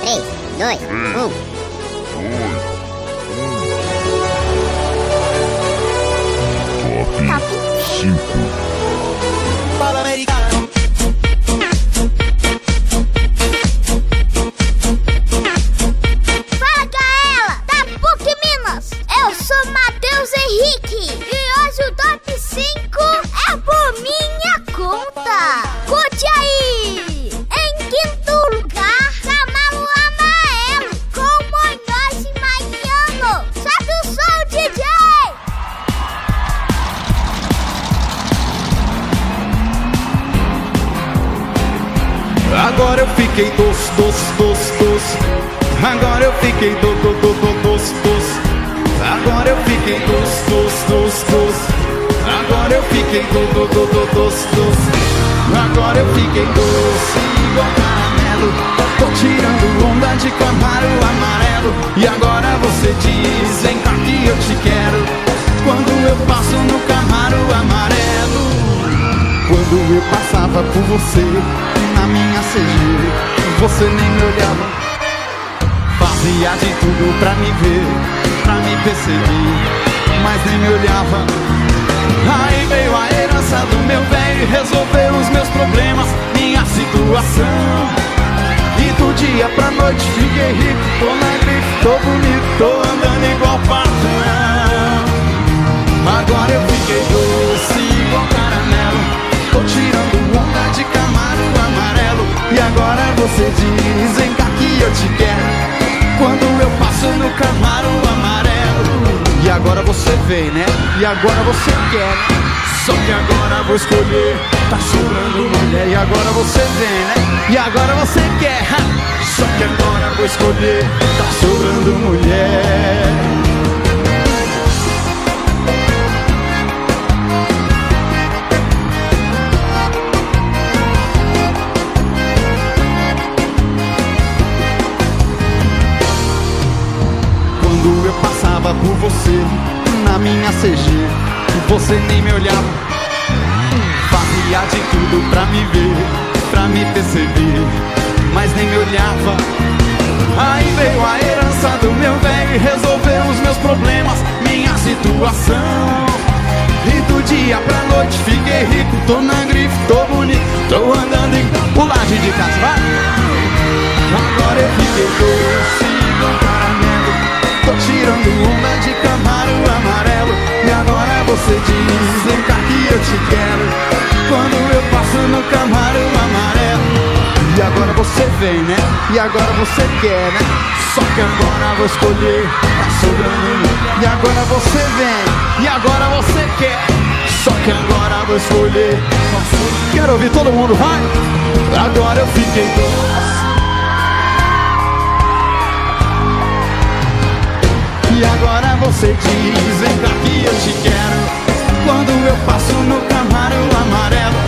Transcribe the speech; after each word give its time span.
3, 0.00 0.16
2, 0.58 1.30
1. 2.54 2.59
Fiquei 43.40 43.50
doce, 43.56 43.90
doce, 43.96 44.32
doce, 44.36 44.72
doce. 44.78 45.18
Agora 45.82 46.24
eu 46.24 46.32
fiquei 46.34 46.74
do, 46.74 46.94
do, 47.00 47.14
do, 47.20 47.32
do, 47.40 47.62
doce, 47.62 47.94
doce. 48.04 48.40
Agora 49.00 49.48
eu 49.48 49.56
fiquei 49.64 49.98
doce, 50.00 50.50
doce, 50.50 50.86
doce, 50.88 51.24
doce. 51.30 51.72
Agora 52.40 52.74
eu 52.74 52.82
fiquei 52.82 53.22
do, 53.22 53.46
do, 53.54 53.66
do, 53.68 53.86
do, 53.86 54.14
doce, 54.14 54.46
doce. 54.54 54.90
Agora 55.56 55.98
eu 55.98 56.06
fiquei 56.14 56.44
doce 56.44 57.18
igual 57.50 57.70
caramelo. 57.80 58.52
Tô 58.98 59.06
tirando 59.16 59.86
onda 59.90 60.14
de 60.16 60.30
camaro 60.32 60.88
amarelo. 61.10 61.74
E 61.96 62.06
agora 62.06 62.58
você 62.58 62.94
diz, 63.00 63.62
vem 63.62 63.78
cá 63.78 63.92
que 64.04 64.26
eu 64.26 64.36
te 64.36 64.54
quero. 64.62 65.06
Quando 65.64 65.90
eu 66.08 66.16
passo 66.26 66.56
no 66.56 66.78
camaro 66.80 67.38
amarelo. 67.54 68.50
Quando 69.48 69.94
eu 69.94 70.02
passava 70.10 70.62
por 70.62 70.82
você 70.82 71.79
na 71.94 72.06
minha 72.06 72.40
CG, 72.40 73.60
você 73.60 73.84
nem 73.84 74.10
me 74.10 74.22
olhava. 74.22 74.66
Fazia 75.98 76.50
de 76.50 76.74
tudo 76.80 77.18
pra 77.18 77.34
me 77.34 77.52
ver, 77.60 77.86
pra 78.42 78.54
me 78.54 78.76
perceber, 78.84 79.54
mas 80.22 80.44
nem 80.46 80.58
me 80.58 80.68
olhava. 80.68 81.26
Aí 82.28 82.66
veio 82.66 82.96
a 82.96 83.06
herança 83.10 83.66
do 83.66 83.78
meu 83.86 84.02
velho 84.04 84.42
e 84.42 84.46
resolveu 84.46 85.14
os 85.20 85.28
meus 85.30 85.48
problemas, 85.48 86.06
minha 86.34 86.64
situação. 86.66 88.10
E 88.78 88.92
do 88.92 89.12
dia 89.14 89.48
pra 89.50 89.70
noite 89.70 90.06
fiquei 90.12 90.52
rico, 90.52 90.80
tô 91.00 91.06
na 91.06 91.30
tô 91.82 91.98
bonito, 92.04 92.58
tô 92.58 92.70
andando 92.88 93.24
igual 93.24 93.58
patrão. 93.60 93.90
Agora 96.18 96.52
eu 96.52 96.62
fiquei 96.68 97.00
doce 97.10 97.29
vem, 110.30 110.48
né? 110.52 110.64
E 111.00 111.04
agora 111.04 111.42
você 111.42 111.72
quer. 111.90 112.14
Só 112.86 112.92
que 112.92 113.10
agora 113.10 113.64
vou 113.64 113.74
escolher. 113.74 114.36
Tá 114.70 114.78
chorando 114.78 115.50
mulher. 115.50 115.88
E 115.88 115.94
agora 115.96 116.30
você 116.30 116.60
vem, 116.78 117.04
né? 117.08 117.48
E 117.50 117.58
agora 117.58 117.94
você 117.96 118.20
quer. 118.38 118.64
Só 119.24 119.44
que 119.58 119.64
agora 119.64 120.14
vou 120.14 120.24
escolher. 120.24 120.84
Tá 121.18 121.24
chorando 121.40 121.98
mulher. 121.98 123.10
Quando 137.60 138.06
eu 138.06 138.12
passava 138.22 138.72
por 138.74 138.94
você 138.94 139.69
minha 140.20 140.50
CG, 140.52 140.84
você 141.68 141.94
nem 142.08 142.22
me 142.22 142.32
olhava. 142.32 142.64
Fazia 144.10 144.60
de 144.70 144.80
tudo 144.90 145.30
pra 145.30 145.46
me 145.46 145.64
ver, 145.72 145.96
pra 146.50 146.62
me 146.62 146.84
perceber, 146.92 147.66
mas 148.34 148.54
nem 148.54 148.66
me 148.66 148.76
olhava. 148.76 149.36
Aí 150.38 150.72
veio 150.76 151.04
a 151.04 151.18
herança 151.18 151.78
do 151.80 151.92
meu 151.92 152.14
velho 152.18 152.54
e 152.54 152.58
resolveu 152.58 153.22
os 153.30 153.40
meus 153.40 153.56
problemas, 153.58 154.18
minha 154.42 154.76
situação. 154.78 156.06
E 156.86 157.00
do 157.12 157.22
dia 157.24 157.58
pra 157.58 157.82
noite 157.94 158.18
fiquei 158.18 158.64
rico, 158.64 158.96
tô 159.06 159.20
na 159.20 159.44
grife, 159.44 159.74
tô 159.86 160.04
bonito, 160.14 160.40
tô 160.68 160.92
andando 160.92 161.34
em 161.34 161.46
pulagem 161.74 162.20
de 162.20 162.30
casa, 162.32 162.58
vai! 162.60 163.20
Agora 164.10 164.60
eu 164.60 164.68
fiquei 164.70 165.08
doce 165.20 165.84
igual 165.84 166.34
caramelo 166.40 167.12
Tô 167.64 167.72
tirando 167.86 168.30
uma 168.42 168.76
de 168.78 168.92
camaro 169.02 169.69
vem, 178.40 178.62
né? 178.62 178.76
E 179.12 179.18
agora 179.18 179.52
você 179.52 179.82
quer, 180.00 180.32
né? 180.32 180.40
Só 180.94 181.02
que 181.02 181.20
agora 181.20 181.74
vou 181.76 181.86
escolher, 181.86 182.42
tá 182.42 182.90
sobrando 183.00 184.02
E 184.02 184.06
agora 184.06 184.44
você 184.46 184.78
vem, 184.96 185.64
e 185.64 185.68
agora 185.68 186.08
você 186.16 186.48
quer. 186.58 186.86
Só 187.44 187.50
que 187.62 187.70
agora 187.70 188.24
vou 188.26 188.36
escolher. 188.36 188.98
Quero 189.92 190.12
ouvir 190.12 190.30
todo 190.30 190.50
mundo, 190.50 190.74
vai! 190.74 191.00
Agora 191.84 192.20
eu 192.20 192.26
fiquei 192.28 192.66
doce. 192.76 193.40
E 198.16 198.24
agora 198.24 198.76
você 198.76 199.14
diz, 199.20 199.80
vem 199.80 199.98
cá 199.98 200.08
que 200.24 200.44
eu 200.46 200.54
te 200.60 200.72
quero? 200.82 201.40
Quando 201.84 202.10
eu 202.26 202.36
passo 202.46 202.72
no 202.72 203.00
camaro 203.02 203.56
amarelo 203.82 204.39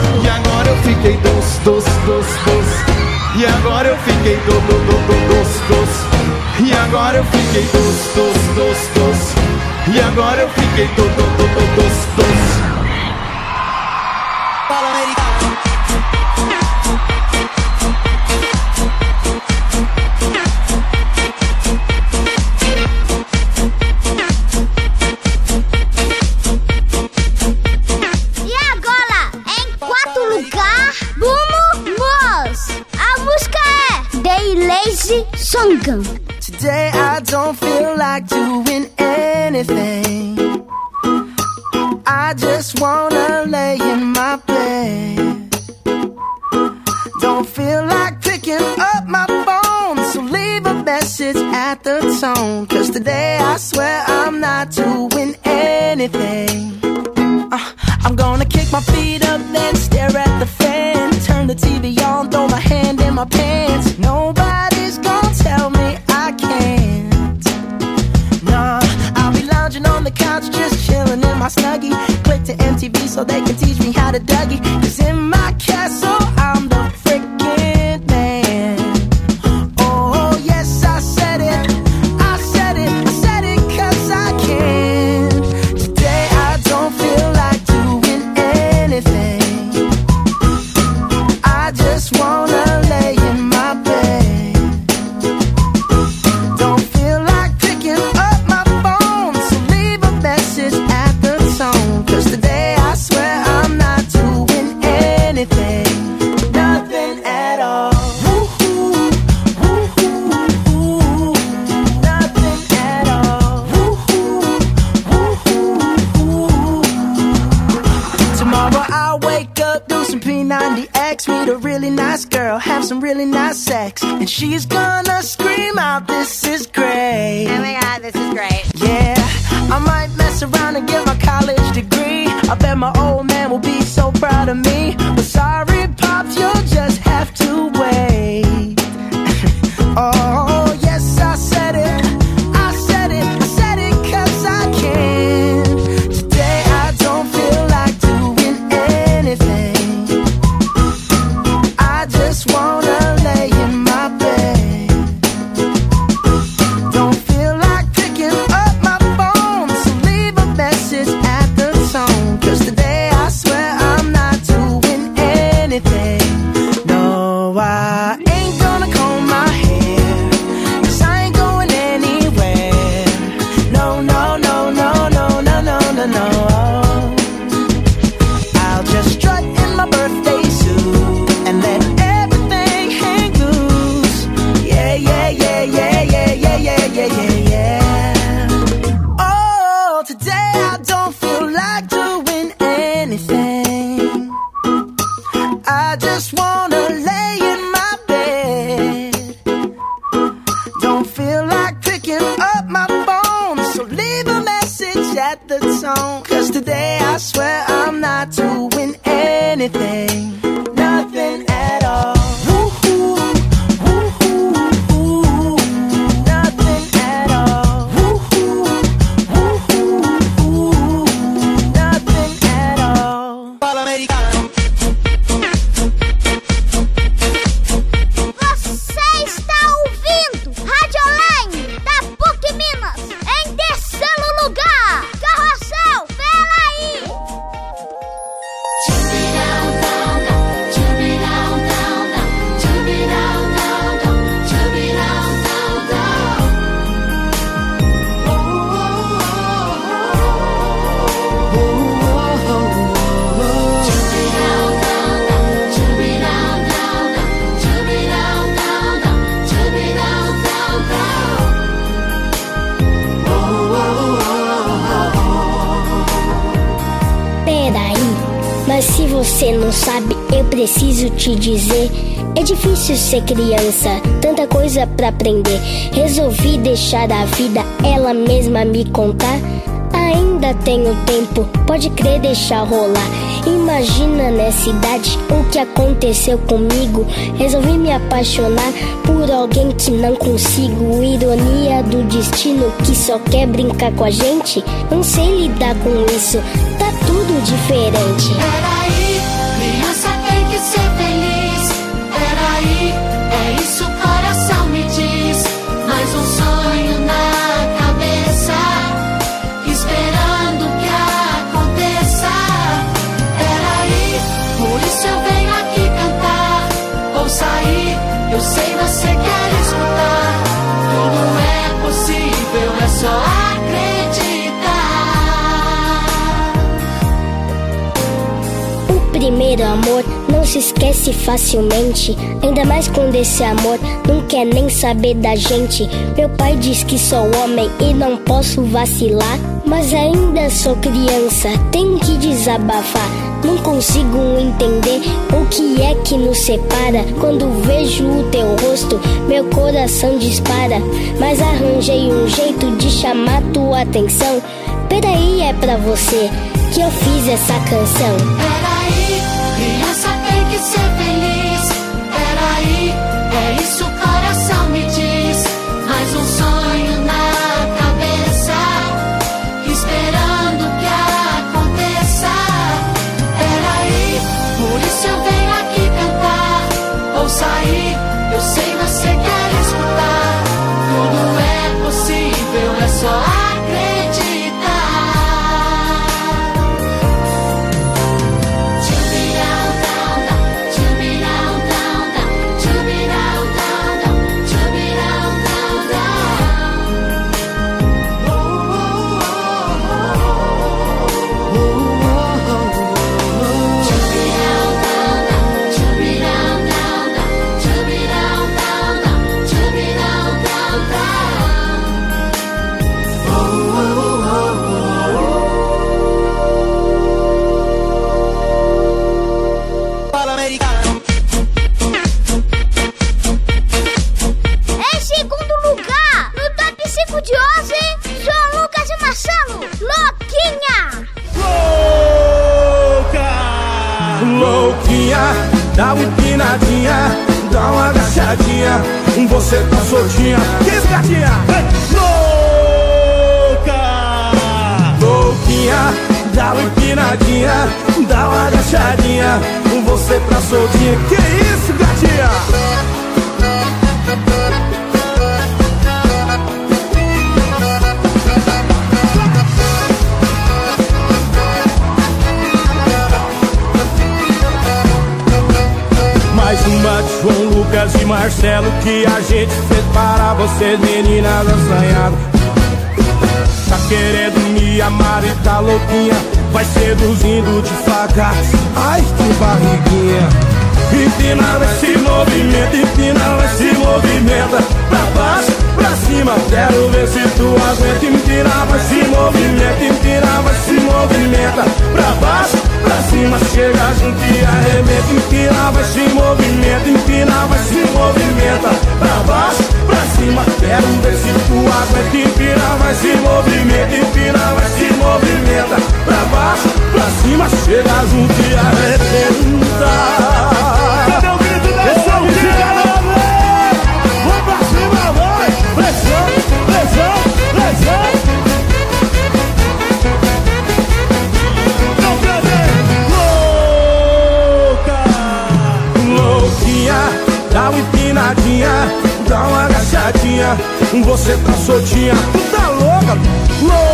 agora 3.82 3.88
eu 3.88 3.98
fiquei 3.98 4.37
do, 4.37 4.53
do, 4.53 4.78
do, 4.87 4.97
do, 5.09 5.44
E 6.65 6.72
agora 6.72 7.16
eu 7.19 7.25
fiquei 7.25 7.62
doce, 7.62 8.15
doce, 8.15 8.91
doce, 8.94 9.34
E 9.93 10.00
agora 10.00 10.43
eu 10.43 10.48
fiquei 10.50 10.87
do, 10.87 11.03
do, 11.03 11.09
do, 11.09 11.48
do, 11.48 12.62
Today 35.42 36.91
I 36.94 37.20
don't 37.25 37.58
feel 37.58 37.97
like 37.98 38.28
doing 38.28 38.88
anything. 38.97 40.38
I 42.06 42.32
just 42.36 42.80
wanna 42.80 43.47
lay 43.48 43.76
in 43.76 44.12
my 44.12 44.36
bed. 44.47 45.50
Don't 47.20 47.49
feel 47.49 47.84
like 47.87 48.20
picking 48.20 48.62
up 48.78 49.08
my 49.08 49.26
phone, 49.26 50.05
so 50.12 50.20
leave 50.20 50.64
a 50.64 50.75
message 50.84 51.37
at 51.37 51.82
the 51.82 51.99
tone. 52.20 52.67
Cause 52.69 52.90
today 52.90 53.38
I 53.38 53.56
swear 53.56 54.05
I'm 54.06 54.38
not 54.38 54.70
doing 54.70 55.34
anything. 55.43 56.78
Uh, 57.50 57.72
I'm 58.05 58.14
gonna 58.14 58.46
kick 58.46 58.70
my 58.70 58.81
feet 58.81 59.25
up, 59.25 59.40
then 59.52 59.75
stare 59.75 60.17
at 60.17 60.38
the 60.38 60.46
fan. 60.46 61.11
Turn 61.22 61.49
the 61.49 61.56
TV 61.56 62.00
on, 62.00 62.31
throw 62.31 62.46
my 62.46 62.61
hand 62.61 63.00
in 63.00 63.14
my 63.14 63.25
pants. 63.25 63.99
Nobody's 63.99 64.42
just 70.69 70.87
chilling 70.87 71.23
in 71.23 71.38
my 71.38 71.49
snuggie. 71.49 71.94
Click 72.25 72.43
to 72.44 72.55
MTV 72.55 73.09
so 73.09 73.25
they 73.25 73.41
can 73.41 73.56
teach 73.56 73.79
me 73.81 73.93
how 73.93 74.11
to 74.11 74.20
Dougie. 74.20 74.62
Cause 74.82 74.99
in 75.00 75.19
my 75.29 75.55
castle, 75.59 76.19
I'm 76.37 76.71
você 269.43 269.53
não 269.56 269.73
sabe, 269.73 270.17
eu 270.33 270.44
preciso 270.44 271.11
te 271.11 271.35
dizer. 271.35 271.91
É 272.37 272.44
difícil 272.44 272.94
ser 272.94 273.23
criança, 273.23 273.91
tanta 274.21 274.47
coisa 274.47 274.87
para 274.87 275.09
aprender. 275.09 275.61
Resolvi 275.93 276.59
deixar 276.59 277.11
a 277.11 277.25
vida 277.25 277.61
ela 277.85 278.15
mesma 278.15 278.65
me 278.65 278.85
contar. 278.85 279.41
Ainda 279.93 280.55
tenho 280.62 280.94
tempo, 281.06 281.44
pode 281.67 281.91
crer, 281.91 282.21
deixar 282.21 282.62
rolar. 282.62 283.05
Imagina 283.44 284.31
nessa 284.31 284.71
idade 284.71 285.19
o 285.29 285.50
que 285.50 285.59
aconteceu 285.59 286.39
comigo. 286.39 287.05
Resolvi 287.37 287.73
me 287.73 287.91
apaixonar 287.91 288.73
por 289.05 289.29
alguém 289.29 289.73
que 289.73 289.91
não 289.91 290.15
consigo. 290.15 291.03
Ironia 291.03 291.83
do 291.83 292.05
destino 292.05 292.73
que 292.85 292.94
só 292.94 293.19
quer 293.19 293.49
brincar 293.49 293.91
com 293.94 294.05
a 294.05 294.11
gente. 294.11 294.62
Não 294.89 295.03
sei 295.03 295.49
lidar 295.49 295.75
com 295.81 295.91
isso, 296.15 296.39
tá 296.79 296.93
tudo 297.05 297.43
diferente. 297.44 298.31
Era 298.39 298.87
isso. 298.87 299.21
sei 318.43 318.75
você 318.77 319.06
quer 319.06 319.53
escutar. 319.63 320.43
Tudo 320.91 321.22
é 321.39 321.69
possível, 321.87 322.70
é 322.82 322.89
só 322.89 323.15
acreditar. 323.55 324.43
O 328.89 329.01
primeiro 329.13 329.63
amor 329.65 330.02
se 330.53 330.59
esquece 330.59 331.15
facilmente, 331.15 332.15
ainda 332.43 332.63
mais 332.67 332.87
quando 332.87 333.15
esse 333.15 333.43
amor 333.43 333.79
não 334.06 334.21
quer 334.27 334.44
nem 334.44 334.69
saber 334.69 335.15
da 335.15 335.35
gente. 335.35 335.89
Meu 336.15 336.29
pai 336.29 336.56
diz 336.56 336.85
que 336.85 336.99
sou 336.99 337.25
homem 337.43 337.71
e 337.81 337.94
não 337.94 338.19
posso 338.19 338.61
vacilar, 338.65 339.39
mas 339.65 339.94
ainda 339.94 340.51
sou 340.51 340.77
criança, 340.77 341.49
tenho 341.71 341.99
que 341.99 342.19
desabafar. 342.19 343.09
Não 343.43 343.56
consigo 343.63 344.19
entender 344.39 345.01
o 345.32 345.47
que 345.47 345.81
é 345.81 345.94
que 346.05 346.19
nos 346.19 346.37
separa. 346.41 347.03
Quando 347.19 347.49
vejo 347.63 348.05
o 348.05 348.25
teu 348.25 348.55
rosto, 348.56 349.01
meu 349.27 349.47
coração 349.47 350.19
dispara. 350.19 350.77
Mas 351.19 351.41
arranjei 351.41 352.13
um 352.13 352.29
jeito 352.29 352.71
de 352.77 352.91
chamar 352.91 353.41
tua 353.55 353.81
atenção. 353.81 354.43
Peraí, 354.91 355.41
é 355.41 355.55
pra 355.55 355.79
você 355.79 356.31
que 356.75 356.82
eu 356.82 356.91
fiz 356.91 357.29
essa 357.29 357.55
canção. 357.71 358.71
Agachadinha, 448.93 449.41
você 449.84 450.20
tá 450.29 450.41
soltinha. 450.41 450.99
Que 451.08 451.15
isso, 451.15 451.72
gatinha? 451.79 452.31
Mais 466.34 466.67
uma 466.67 467.03
de 467.03 467.22
João 467.22 467.51
Lucas 467.51 467.94
e 467.94 468.05
Marcelo 468.05 468.70
que 468.82 469.06
a 469.06 469.20
gente 469.20 469.53
fez 469.69 469.84
para 469.93 470.34
vocês, 470.34 470.79
meninas 470.81 471.46
assanhadas. 471.46 472.19
Tá 473.69 473.79
querendo 473.89 474.39
me 474.53 474.81
amar 474.82 475.25
e 475.25 475.31
tá 475.43 475.61
louquinha, 475.61 476.15
vai 476.53 476.65
seduzindo 476.65 477.63
devagar. 477.63 478.35
Ai, 478.77 479.01
que 479.01 479.32
barriguinha. 479.35 480.53
Empina, 480.93 481.59
se 481.81 481.97
movimenta, 481.99 482.77
empina, 482.77 483.49
se 483.56 483.73
movimenta 483.79 484.63
Pra 484.91 484.99
baixo, 485.17 485.53
pra 485.75 485.89
cima, 485.97 486.35
quero 486.51 486.91
ver 486.91 487.09
se 487.09 487.21
tu 487.31 487.49
aguenta. 487.56 488.05
Empina, 488.05 488.51
se 488.89 489.09
movimenta, 489.09 489.85
empina, 489.85 490.43
se 490.67 490.73
movimenta 490.81 491.65
Pra 491.94 492.11
baixo, 492.21 492.59
pra 492.85 493.03
cima, 493.09 493.39
chega 493.55 493.94
junto 493.99 494.23
e 494.23 494.44
arrebenta. 494.44 495.13
Empina, 495.13 495.73
se 495.82 496.05
movimenta, 496.13 496.89
empina, 496.91 497.49
se 497.67 497.81
movimenta 497.97 498.69
Pra 498.99 499.17
baixo, 499.27 499.63
pra 499.87 500.03
cima, 500.15 500.44
quero 500.61 500.89
ver 501.01 501.17
se 501.17 501.32
tu 501.49 501.56
aguenta. 501.73 502.17
Empina, 502.19 502.94
se 503.01 503.17
movimenta, 503.17 503.97
empina, 503.97 504.61
pra 507.43 507.49
cima, 507.49 507.65
chega 507.65 508.06
junto 508.06 508.34
e 508.41 508.55
arrebenta 508.55 509.93
Cadê 511.08 511.29
o 511.29 511.39
grito 511.39 511.69
da 511.75 511.82
Louquinha? 511.84 512.70
Vamos 514.25 514.42
pra 514.44 514.59
cima, 514.68 515.03
vai! 515.12 515.49
Pressão, 515.75 516.27
pressão, 516.66 517.14
pressão! 517.55 518.05
Não 522.03 522.14
cadê? 522.18 522.62
Louca! 524.79 524.99
Louquinha, 526.22 527.01
dá 527.53 527.64
uma 527.70 527.79
empinadinha, 527.79 528.75
dá 529.29 529.40
uma 529.40 529.64
agachadinha, 529.64 530.51
você 531.05 531.33
tá 531.38 531.53
soltinha, 531.55 532.14
tu 532.33 532.38
tá 532.57 532.68
louca, 532.68 533.14
louca, 533.62 533.91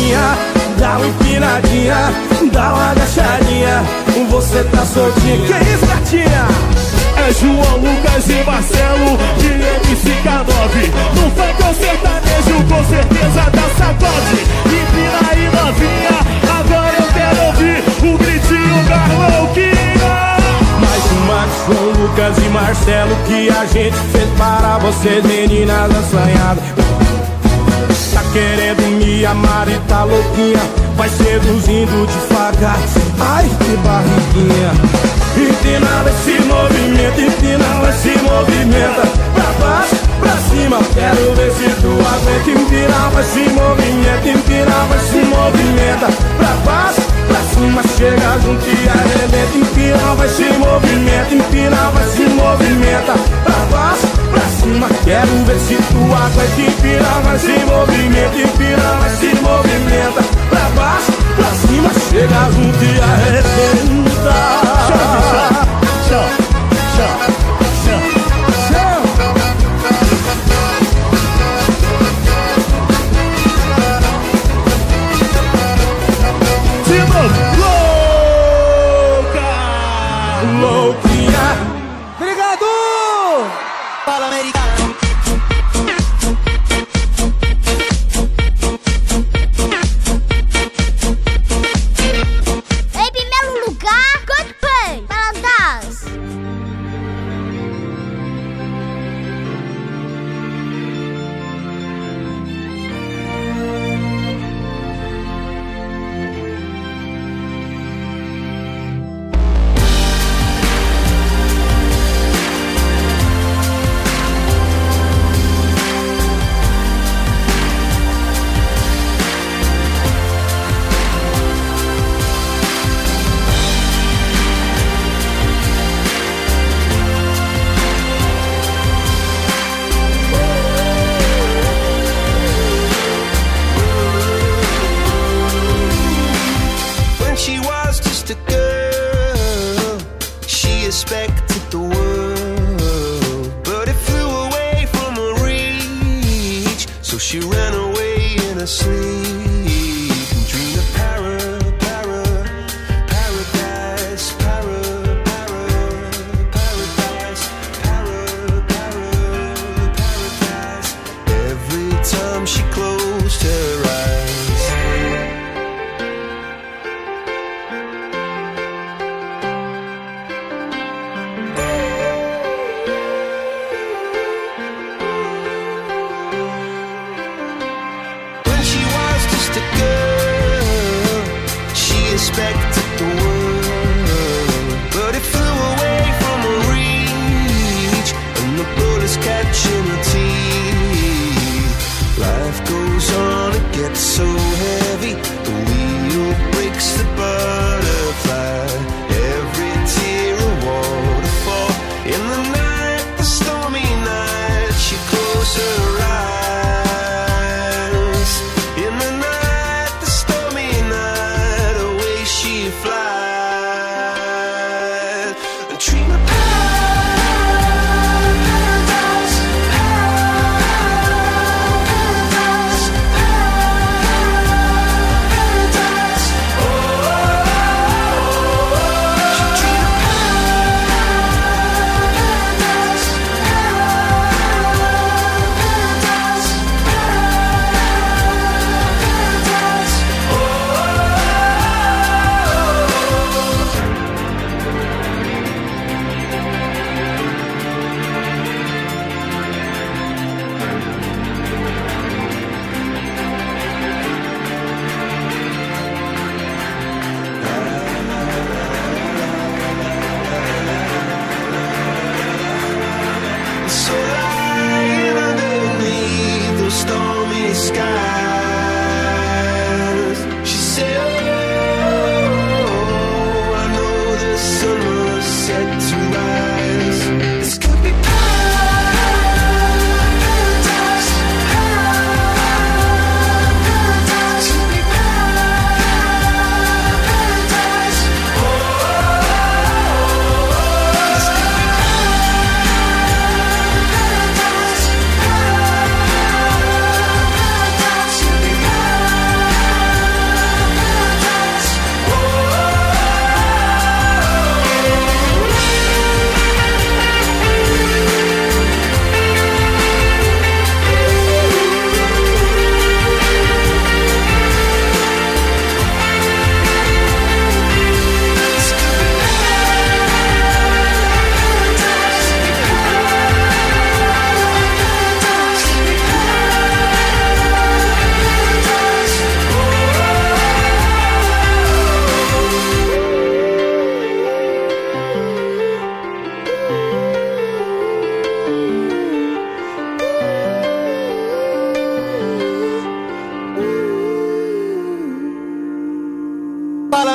louquinha, 0.00 0.38
dá 0.78 0.96
uma 0.96 1.06
empinadinha, 1.06 2.12
dá 2.52 2.72
uma 2.72 2.90
agachadinha, 2.90 3.84
você 4.30 4.64
tá 4.64 4.84
soltinha, 4.86 5.46
que 5.46 5.70
isso, 5.70 5.86
gatinha? 5.86 6.48
É 7.16 7.32
João 7.32 7.76
Lucas 7.76 8.28
e 8.28 8.44
Marcelo 8.44 9.18
de 9.36 9.48
MC9 9.48 10.90
No 11.14 11.30
funk 11.32 11.62
ou 11.66 11.74
sertanejo 11.74 12.64
com 12.66 12.84
certeza 12.84 13.50
dá 13.52 13.68
sacode 13.76 14.40
Empina 14.64 15.20
aí 15.30 15.44
novinha, 15.52 16.16
agora 16.58 16.94
eu 16.98 17.06
quero 17.12 17.46
ouvir 17.46 17.84
o 17.98 18.16
gritinho 18.16 18.84
da 18.88 19.38
louquinha 19.38 20.36
Mais 20.80 21.04
uma 21.20 21.46
João 21.66 21.90
Lucas 22.02 22.38
e 22.38 22.48
Marcelo 22.48 23.16
que 23.26 23.50
a 23.50 23.66
gente 23.66 23.96
fez 24.12 24.28
para 24.38 24.78
vocês, 24.78 25.22
meninas 25.24 25.90
assanhadas. 25.90 26.79
Querendo 28.32 28.82
me 28.98 29.26
amar 29.26 29.68
e 29.68 29.76
tá 29.88 30.04
louquinha, 30.04 30.60
vai 30.96 31.08
seduzindo 31.08 32.06
devagar. 32.06 32.78
Ai, 33.18 33.48
que 33.58 33.76
barriguinha. 33.78 34.70
Empina, 35.36 36.02
vai 36.04 36.12
se 36.12 36.40
movimenta, 36.46 37.20
empina, 37.20 37.80
vai 37.80 37.92
se 37.92 38.18
movimenta. 38.22 39.02
Pra 39.34 39.50
baixo, 39.58 39.96
pra 40.20 40.36
cima, 40.48 40.78
quero 40.94 41.34
ver 41.34 41.50
se 41.52 41.70
tu 41.80 41.90
aguenta. 41.90 42.50
Empina, 42.50 43.10
vai 43.12 43.24
se 43.24 43.50
movimenta, 43.50 44.28
empina, 44.28 44.76
vai 44.88 44.98
se 45.00 45.18
movimenta. 45.26 46.06
Pra 46.38 46.54
baixo, 46.64 47.00
pra 47.26 47.40
cima, 47.52 47.82
chega 47.96 48.38
junto 48.44 48.64
e 48.64 48.88
arrebenta. 48.88 49.58
Empina, 49.58 50.14
vai 50.14 50.28
se 50.28 50.44
movimenta, 50.44 51.34
empina, 51.34 51.90
vai 51.92 52.08
se 52.08 52.22
movimenta. 52.22 53.14
Pra 53.44 53.58
baixo, 53.70 54.06
pra 54.30 54.48
cima, 54.60 54.88
quero 55.04 55.44
ver 55.44 55.58
se 55.58 55.76
tu 55.76 55.98
aguenta. 56.14 56.60
Empina, 56.60 57.20
vai 57.24 57.38
se 57.38 57.64
movimenta, 57.64 58.36
empina, 58.36 58.96
vai 59.00 59.10
se 59.16 59.34
movimenta. 59.42 60.39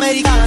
americana. 0.05 0.44